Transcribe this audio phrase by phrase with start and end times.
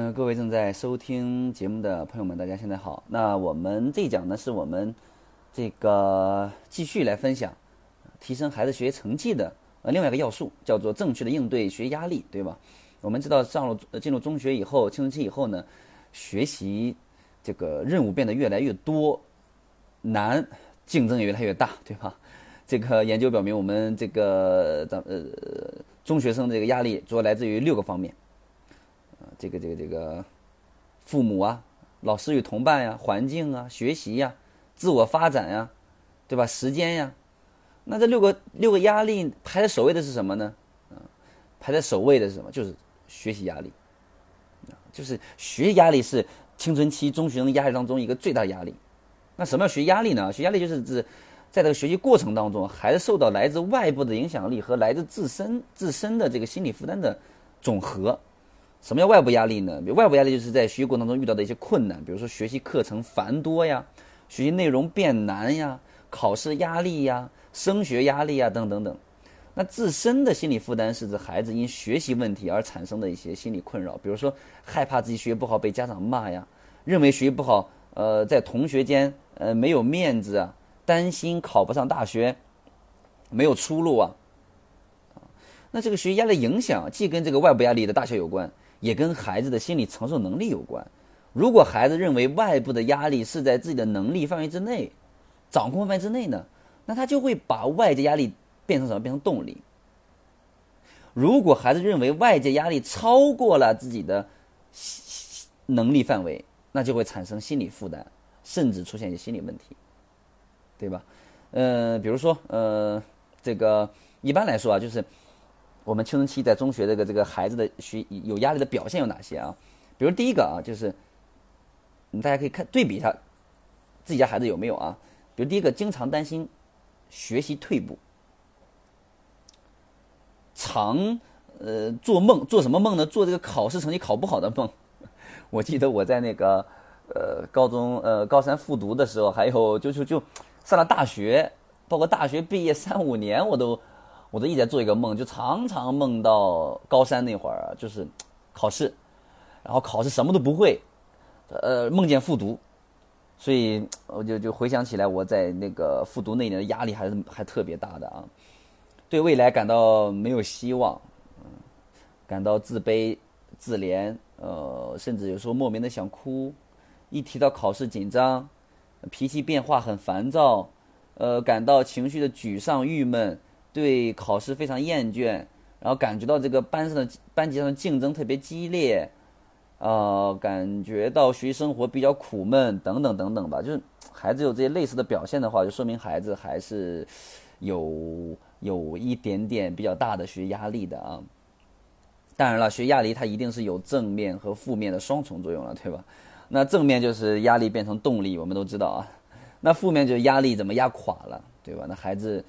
[0.00, 3.02] 嗯，各位正在收听节目的朋友们，大家现在好。
[3.08, 4.94] 那我们这一讲呢，是我们
[5.52, 7.52] 这个继续来分享
[8.20, 12.56] 提升孩子学习成绩的呃另外一个要素，叫做正确的应对学习压力，对吧？
[13.00, 15.64] 我们知道上了进入中学以后，青春期以后呢，
[16.12, 16.94] 学习
[17.42, 19.20] 这个任务变得越来越多，
[20.00, 20.46] 难，
[20.86, 22.14] 竞争也越来越大，对吧？
[22.68, 25.24] 这个研究表明，我们这个咱呃
[26.04, 28.14] 中学生的这个压力主要来自于六个方面。
[29.38, 30.24] 这个这个这个，
[31.06, 31.62] 父母啊，
[32.00, 34.34] 老师与同伴呀，环境啊，学习呀，
[34.74, 35.70] 自我发展呀，
[36.26, 36.44] 对吧？
[36.44, 37.12] 时间呀，
[37.84, 40.52] 那这六个六个压力排在首位的是什么呢？
[40.90, 40.98] 啊，
[41.60, 42.50] 排在首位的是什么？
[42.50, 42.74] 就是
[43.06, 43.72] 学习压力，
[44.92, 46.26] 就是学习压力是
[46.56, 48.74] 青春期中学生压力当中一个最大压力。
[49.36, 50.32] 那什么叫学习压力呢？
[50.32, 51.00] 学习压力就是指
[51.50, 57.16] 在这个学习过程当中，孩子受到来自外部的影响力和来自自身自身的这个心理负担的
[57.62, 58.18] 总和。
[58.80, 59.82] 什么叫外部压力呢？
[59.94, 63.84] 外部压力就是在学习过程中遇到的一些困难，比如说学习课程繁多呀，
[64.28, 68.96] 学习内容变难呀，考试压力呀，升学压力呀，等等等。
[69.52, 74.32] 那自身的心理负担是指孩子因学习问题而产生的一些心理困扰，比如说
[74.64, 76.46] 害怕自己学习不好被家长骂呀，
[76.84, 80.54] 认为学习不好，呃，在同学间呃没有面子啊，
[80.86, 82.36] 担心考不上大学，
[83.28, 84.14] 没有出路啊。
[85.72, 88.50] 那这个学习压力影响既跟这个外部压力的大小有关。
[88.80, 90.86] 也跟孩子的心理承受能力有关。
[91.32, 94.90] 如果孩子认为外部的压力是在自己的能力范围之内、
[95.50, 96.44] 掌控范围之内呢，
[96.86, 98.32] 那他就会把外界压力
[98.66, 99.00] 变成什么？
[99.00, 99.56] 变成动力。
[101.14, 104.26] 如果孩子认为外界压力超过了自己的
[105.66, 108.04] 能力范围，那就会产生心理负担，
[108.42, 109.76] 甚至出现一些心理问题，
[110.78, 111.02] 对吧？
[111.50, 113.02] 呃，比如说，呃，
[113.42, 113.88] 这个
[114.22, 115.04] 一般来说啊，就是。
[115.88, 119.56] 我们青春期在中学这个这个孩子的学有压力的表现有哪些啊？
[119.96, 120.94] 比如第一个啊，就是
[122.20, 123.10] 大家可以看对比一下
[124.04, 124.94] 自己家孩子有没有啊？
[125.34, 126.46] 比如第一个，经常担心
[127.08, 127.96] 学习退步，
[130.54, 131.18] 常
[131.58, 133.06] 呃做梦，做什么梦呢？
[133.06, 134.68] 做这个考试成绩考不好的梦。
[135.48, 136.66] 我记得我在那个
[137.14, 140.22] 呃高中呃高三复读的时候，还有就就就
[140.66, 141.50] 上了大学，
[141.88, 143.80] 包括大学毕业三五年，我都。
[144.30, 148.06] 我都一直在做一个梦，就常常梦到高三那会儿，就是
[148.52, 148.92] 考试，
[149.62, 150.78] 然后考试什么都不会，
[151.48, 152.58] 呃，梦见复读，
[153.38, 158.22] 所以我就就回想起来，我在那个复读那年的压力还是还特别大的啊，
[159.08, 161.00] 对未来感到没有希望，
[161.40, 161.46] 嗯，
[162.26, 163.16] 感到自卑、
[163.56, 166.52] 自怜，呃，甚至有时候莫名的想哭，
[167.08, 168.46] 一提到考试紧张，
[169.10, 170.68] 脾气变化很烦躁，
[171.14, 173.40] 呃，感到情绪的沮丧、郁闷。
[173.72, 175.44] 对考试非常厌倦，
[175.80, 179.08] 然后感觉到这个班上的班级上的竞争特别激烈，
[179.78, 183.62] 呃，感觉到学习生活比较苦闷等等等等吧。
[183.62, 183.80] 就是
[184.12, 187.06] 孩子有这些类似的表现的话，就说明孩子还是
[187.60, 191.20] 有有一点点比较大的学压力的啊。
[192.36, 196.04] 当然了，学压力它一定是有正面和负面的双重作用了，对吧？
[196.48, 199.06] 那正面就是压力变成动力，我们都知道啊。
[199.60, 201.84] 那负面就是压力怎么压垮了，对吧？
[201.88, 202.44] 那孩子。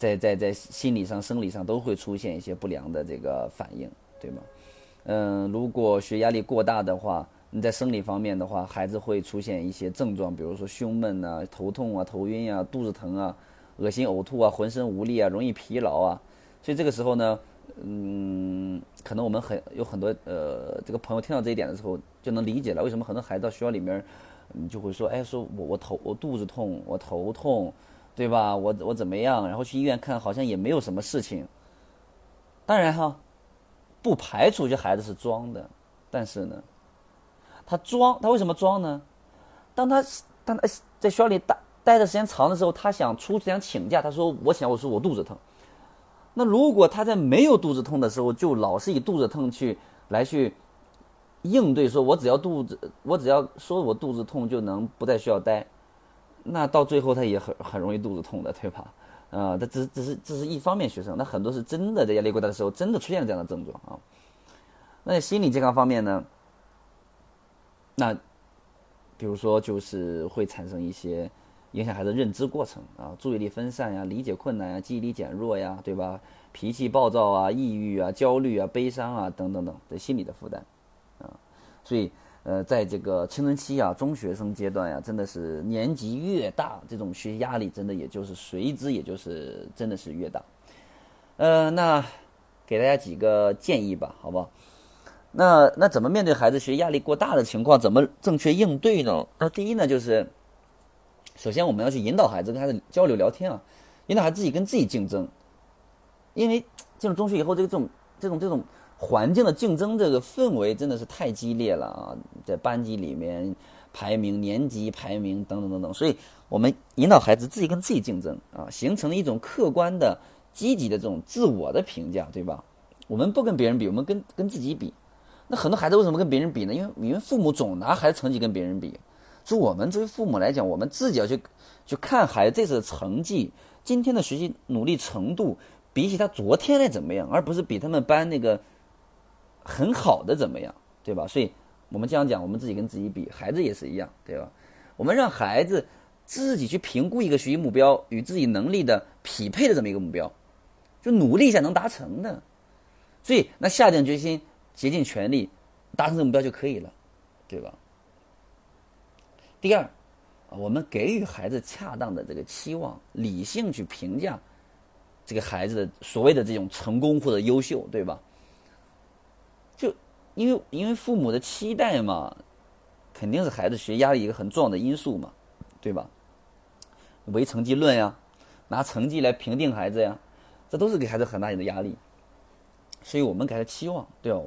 [0.00, 3.86] 在在在心理上、生理上都会出现一些不良的这个反应，
[4.18, 4.40] 对吗？
[5.04, 13.36] 嗯，如果学压力过大的话，你在生理方面的话，孩子会出现一些症状，比如说胸闷啊、头痛啊、头晕啊、肚子疼啊、
[13.76, 16.16] 恶心呕吐啊、浑身无力啊、容易疲劳啊。
[16.62, 17.38] 所以这个时候呢，
[17.82, 24.02] 嗯，可能我们很有很多呃，这个朋友听到这一点的时候，就能理解了为什么很多孩子到学校里面，
[24.54, 27.70] 你就会说，哎，说我我头我肚子痛，我头痛。
[28.14, 28.54] 对吧？
[28.54, 29.48] 我我怎么样？
[29.48, 31.46] 然后去医院看，好像也没有什么事情。
[32.66, 33.16] 当然哈，
[34.02, 35.68] 不排除这孩子是装的，
[36.10, 36.62] 但是呢，
[37.64, 39.00] 他装，他为什么装呢？
[39.74, 40.04] 当他
[40.44, 40.68] 当他
[40.98, 45.36] 在学校里待待的时间长的时候，他想出去想请假，他说我想我说我肚子疼。
[46.34, 49.78] 那如果他在没有肚子痛的时候，就老是以肚子痛去
[50.08, 50.54] 来去
[51.42, 55.66] 应对，说我只要肚子，我只要说我肚子痛就能不在学校待。
[56.42, 58.92] 那到最后他也很很容易肚子痛的，对吧？
[59.30, 63.98] 啊，他只只是这是一方面学生，那很多是真的在压力过大的时候，真的出现了这样的症状啊。
[65.04, 66.24] 那心理健康方面呢？
[67.94, 68.14] 那
[69.16, 71.30] 比如说就是会产生一些
[71.72, 76.18] 影响孩子认知过程啊，注意力分散呀，理解困难呀，记忆力减弱呀，对吧？
[76.52, 80.64] 脾气暴躁啊，抑郁啊，焦虑啊，悲伤啊，等等等的心理的负担
[81.18, 81.30] 啊，
[81.84, 82.10] 所以。
[82.50, 90.42] 呃，在这个青春期啊，中学生阶段呀，真的是年级越大，这种学习压力真的也就是随之也就是真的是越大。
[91.36, 92.04] 呃，那
[92.66, 94.50] 给大家几个建议吧，好不好？
[95.30, 97.78] 那那怎么面对孩子学习压力过大的情况？
[97.78, 99.24] 怎么正确应对呢？
[99.38, 100.28] 那第一呢，就是
[101.36, 103.62] 首先我们要去引导孩子跟孩子交流聊天啊，
[104.08, 105.28] 引导孩子自己跟自己竞争，
[106.34, 106.64] 因为
[106.98, 107.88] 进入中学以后，这个这种
[108.18, 108.64] 这种这种
[109.02, 112.12] 环境的竞争这个氛围真的是太激烈了啊，
[112.44, 113.56] 在班级里面
[113.94, 116.14] 排名、年级排名等等等等，所以
[116.50, 120.18] 我们引导孩子自己跟自己竞争啊，形成了一种客观的、
[120.52, 122.62] 积极的这种自我的评价，对吧？
[123.08, 124.92] 我们不跟别人比，我们跟跟自己比。
[125.48, 126.74] 那很多孩子为什么跟别人比呢？
[126.74, 129.00] 因为因为父母总拿孩子成绩跟别人比，
[129.44, 131.40] 所以我们作为父母来讲，我们自己要去
[131.86, 133.50] 去看孩子这次的成绩，
[133.82, 135.56] 今天的学习努力程度，
[135.94, 138.60] 比起他昨天的怎么样，而不是比他们班那个
[139.64, 141.26] 很好的怎么样，对吧？
[141.26, 141.50] 所以
[141.88, 144.50] 我们经常讲，我们自己跟自己比，孩子也是一样，对吧？
[144.96, 145.86] 我们让孩子
[146.24, 150.30] 自己去评估一个学习目标与自己能力的匹配的这么一个目标，
[151.02, 152.42] 就努力一下能达成的，
[153.22, 154.40] 所以那下定决心。
[154.72, 155.50] 竭尽全力
[155.94, 156.90] 达成这个目标就可以了，
[157.46, 157.74] 对吧？
[159.60, 159.90] 第二，
[160.48, 164.40] 我们给予孩子恰当的这个期望，理性去评价
[165.26, 168.18] 这个孩子的所谓的这种成功或者优秀，对吧？
[170.40, 172.34] 因为因为父母的期待嘛，
[173.12, 175.30] 肯定是孩子学压力一个很重要的因素嘛，
[175.82, 176.08] 对吧？
[177.26, 178.16] 唯成绩论呀，
[178.68, 180.16] 拿成绩来评定孩子呀，
[180.70, 181.94] 这都是给孩子很大的压力。
[183.02, 184.40] 所以我们给他期望，对吧？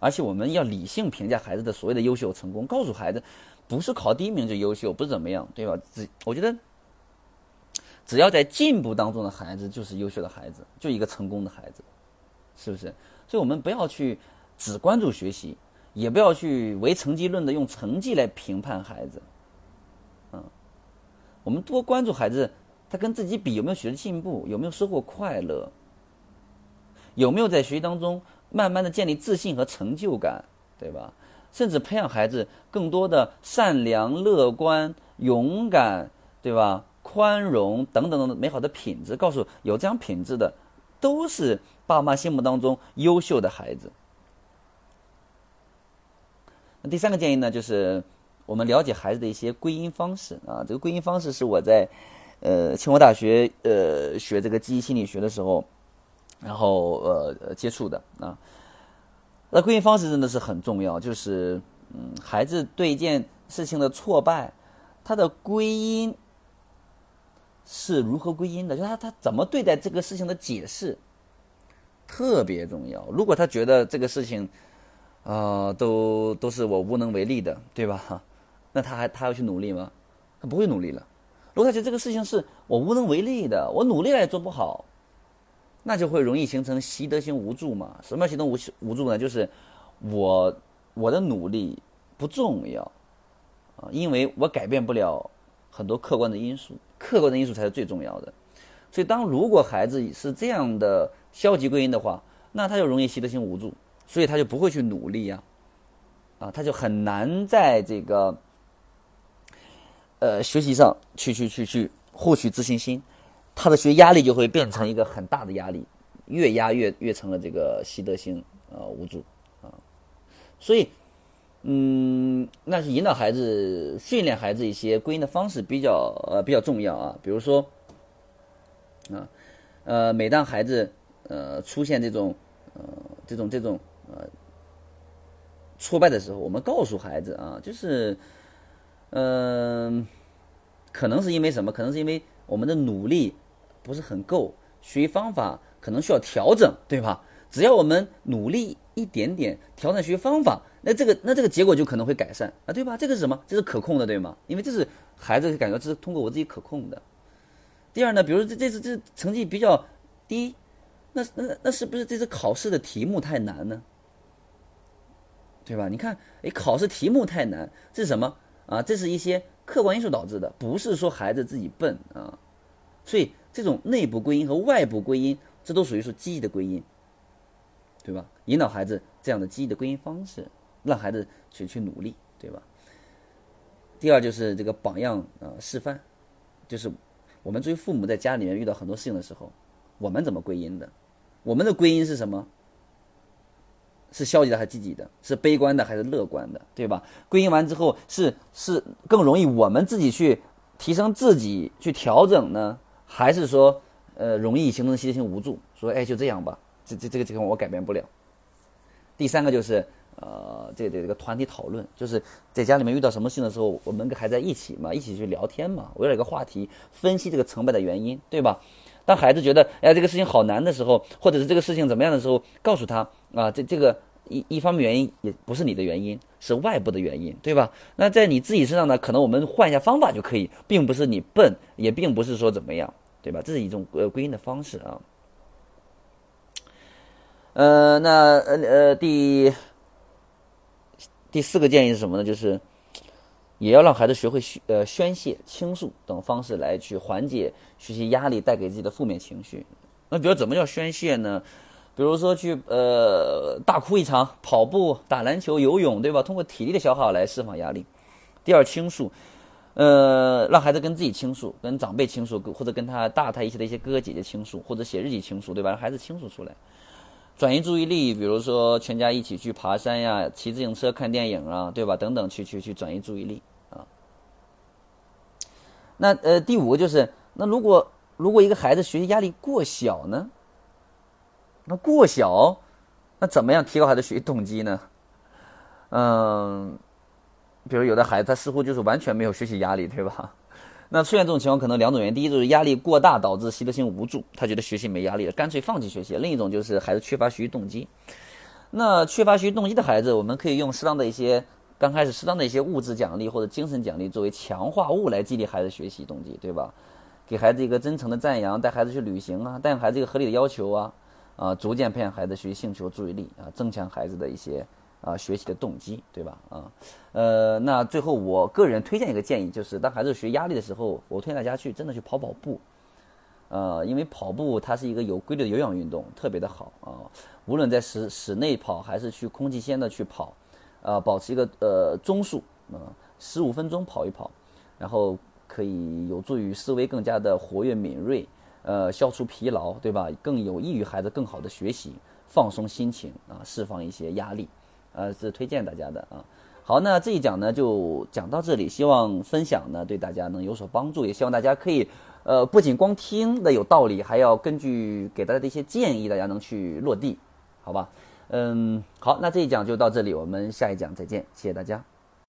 [0.00, 3.22] 而且我们要理性评价孩子的所谓的优秀成功，告诉孩子，
[3.66, 5.80] 不是考第一名就优秀，不是怎么样，对吧？
[5.94, 6.54] 只我觉得，
[8.04, 11.82] 只要在进步当中的孩子就是优秀的孩子，就一个成功的孩子，
[12.54, 12.94] 是不是？
[13.26, 14.18] 所以我们不要去
[14.62, 15.56] 只关注学习，
[15.92, 19.20] 也不要去唯成绩论的用成绩来评判孩子，
[20.30, 20.44] 嗯，
[21.42, 22.48] 我们多关注孩子，
[22.88, 25.68] 他跟自己比有没有学习进步，有没有收获快乐，
[27.16, 28.22] 有没有在学习当中。
[28.54, 30.44] 慢慢的建立自信和成就感，
[30.78, 31.10] 对吧？
[31.50, 36.10] 甚至培养孩子更多的善良、乐观、勇敢，
[36.42, 36.84] 对吧？
[37.02, 40.52] 宽容等等等等美好的品质，告诉有这样品质的，
[41.00, 43.90] 都是爸妈心目当中优秀的孩子。
[46.90, 48.02] 第三个建议呢，就是
[48.46, 50.64] 我们了解孩子的一些归因方式啊。
[50.66, 51.88] 这个归因方式是我在
[52.40, 55.64] 呃清华大学呃学这个记忆心理学的时候。
[56.44, 58.36] 然后呃接触的啊，
[59.50, 60.98] 那归因方式真的是很重要。
[60.98, 61.60] 就是
[61.94, 64.52] 嗯，孩子对一件事情的挫败，
[65.04, 66.12] 他的归因
[67.64, 68.76] 是如何归因的？
[68.76, 70.98] 就他他怎么对待这个事情的解释
[72.08, 73.06] 特别重要。
[73.12, 74.48] 如果他觉得这个事情
[75.24, 78.22] 啊都都是我无能为力的，对吧？
[78.72, 79.90] 那他还他要去努力吗？
[80.40, 81.06] 他不会努力了。
[81.54, 84.84] 如果他觉得这个事情是我无能为力的，我努力了也做不好。
[85.84, 87.96] 那就会容易形成习得性无助嘛？
[88.02, 89.18] 什么叫习得无无助呢？
[89.18, 89.48] 就是
[90.00, 90.56] 我
[90.94, 91.78] 我的努力
[92.16, 92.82] 不重要
[93.76, 95.28] 啊，因为我改变不了
[95.70, 98.32] 很多客观的因素，客观的因素才是最重要的。
[98.90, 102.22] 所以，当如果孩子是这样的消极归因的话，
[102.52, 103.72] 那他就容易习得性无助，
[104.06, 105.42] 所以他就不会去努力呀，
[106.38, 108.38] 啊，他就很难在这个
[110.18, 113.02] 呃学习上去去去去获取自信心。
[113.54, 115.84] 他的学压力就会变成一个很大的压力，
[116.26, 119.22] 越压越越成了这个习得性呃无助
[119.60, 119.68] 啊，
[120.58, 120.88] 所以
[121.60, 127.18] 嗯，那是引导孩子、训练孩子一些归因的方式比较呃比较重要啊。
[127.22, 127.64] 比如说
[129.12, 129.28] 啊
[129.84, 130.90] 呃，每当孩子
[131.28, 132.34] 呃出现这种
[132.74, 132.82] 呃
[133.26, 133.78] 这种这种
[134.16, 134.28] 呃
[135.78, 138.16] 挫败的时候，我们告诉孩子啊，就是
[139.10, 140.06] 嗯，
[140.92, 141.72] 可能是因为什么？
[141.72, 143.34] 可能是因为我们的努力。
[143.84, 147.20] 不是很够，学习方法可能需要调整，对吧？
[147.50, 152.96] 只要我们努力一点点调整学习方法，那这个那这个结果就可能会改善啊，对吧？
[152.96, 153.42] 这个是什么？
[153.44, 154.36] 这是可控的，对吗？
[154.46, 157.02] 因为这是孩子感觉这是通过我自己可控的。
[157.92, 159.84] 第二呢，比如这这次这成绩比较
[160.28, 160.54] 低，
[161.12, 163.82] 那那那是不是这次考试的题目太难呢？
[165.64, 165.88] 对吧？
[165.88, 168.82] 你看，哎，考试题目太难，这是什么啊？
[168.82, 172.38] 这是一些客观因素导致的，不是说孩子自己笨啊，
[173.04, 173.32] 所以。
[173.54, 176.82] 这种内部归因和外部归因，这都属于说积极的归因，
[178.02, 178.24] 对吧？
[178.46, 180.48] 引导孩子这样的积极的归因方式，
[180.82, 182.62] 让孩子去去努力，对吧？
[184.00, 186.00] 第二就是这个榜样啊示范，
[186.66, 186.90] 就是
[187.42, 189.52] 我们作为父母在家里面遇到很多事情的时候，
[189.98, 190.90] 我们怎么归因的？
[191.42, 192.48] 我们的归因是什么？
[194.12, 195.08] 是消极的还是积极的？
[195.22, 196.60] 是悲观的还是乐观的？
[196.74, 197.02] 对吧？
[197.28, 200.40] 归因完之后，是是更容易我们自己去
[200.78, 202.78] 提升自己去调整呢？
[203.06, 203.80] 还是说，
[204.14, 208.04] 呃，容易形成习得性无助，说，哎，就这样吧，这这这个情况我改变不了。
[209.16, 218.58] 第三个就是，呃，这这个团体讨论，就是在家里面遇到什么事情的时候，我们跟孩子在一起嘛，一起去聊天嘛，围绕一个话题分析这个成败的原因，对吧？
[219.12, 227.70] 当孩子觉得哎这个事情好难的时候，或者是这个事情怎么样的时候，告诉他啊，这这个一一方面原因也不是你的原因，是外部的原因，对吧？
[227.96, 233.42] 那在你自己身上呢，可能我们换一下方法就可以，并不是你笨，也并不是说怎么样，对吧？
[233.44, 234.98] 这是一种呃归因的方式啊。
[237.52, 239.52] 呃，那呃呃第。
[241.30, 242.24] 第四个建议是什么呢？
[242.24, 242.60] 就是，
[243.62, 249.64] 也要让孩子学会宣呃宣泄、倾诉等方式来去缓解学习压力带给自己的负面情绪。
[250.08, 251.40] 那比如怎么叫宣泄呢？
[251.94, 256.20] 比如说去呃大哭一场，跑步、打篮球、游泳，对吧？
[256.20, 257.86] 通过体力的消耗来释放压力。
[258.44, 259.12] 第二，倾诉，
[259.74, 265.70] 呃，让孩子跟自己倾诉，跟长辈倾诉，或者跟他大他一些的一些哥哥姐姐倾诉，或者写日记倾诉，对吧？
[265.70, 266.52] 让孩子倾诉出来。
[267.38, 271.96] 转移注意力，比如说全家一起去爬山呀，骑自行车看电影啊，对吧？
[271.96, 273.40] 等等，去去去转移注意力。
[275.96, 280.28] 那呃，第五个就是，那如果如果一个孩子学习压力过小呢？
[281.64, 282.58] 那过小，
[283.18, 284.80] 那怎么样提高孩子学习动机呢？
[285.90, 286.76] 嗯，
[287.68, 290.32] 比如有的孩子他似乎就是完全没有学习压力，对吧？
[290.88, 297.88] 那出现这种情况可能两种原因，第一就是压力过大导致习得性无助，他觉得学习没压力了，干脆放弃学习；另一种就是孩子缺乏学习动机。
[298.70, 301.44] 那缺乏学习动机的孩子，我们可以用适当的一些
[301.82, 306.72] 刚开始适当的一些物质奖励或者精神奖励作为强化物来激励孩子学习动机，对吧？
[307.26, 310.92] 给孩子一个真诚的赞扬，带孩子去旅行啊，带孩子一个合理的要求啊，
[311.34, 314.64] 啊，逐渐培养孩子学习兴趣和注意力啊，增强孩子的一些。
[315.00, 316.38] 啊，学习的动机，对吧？
[316.48, 316.70] 啊，
[317.10, 322.60] 呃，那最后我个人推荐一个建议，就是当孩子学压力的时候，我推荐大家去真的去跑跑步，
[323.48, 327.02] 呃，因为跑步它是一个有规律的有氧运动，特别的好啊。
[327.46, 330.32] 无论在室室内跑还是去空气鲜的去跑，
[330.82, 332.78] 啊，保持一个呃中速，嗯，
[333.18, 334.30] 十五分钟跑一跑，
[334.78, 338.26] 然后可以有助于思维更加的活跃敏锐，
[338.62, 340.08] 呃，消除疲劳，对吧？
[340.20, 341.92] 更有益于孩子更好的学习，
[342.26, 344.48] 放松心情啊，释放一些压力。
[344.94, 346.22] 呃，是推荐大家的啊。
[346.64, 351.88] 好，那这一讲呢就讲到这里，希望分享呢对大家能有所帮助，也希望大家可以，
[352.24, 357.18] 呃，不仅光听的有道理，还要根据给大家的一些建议，大家能去落地，
[357.62, 357.88] 好吧？
[358.28, 361.82] 嗯，好，那这一讲就到这里，我们下一讲再见，谢谢大家。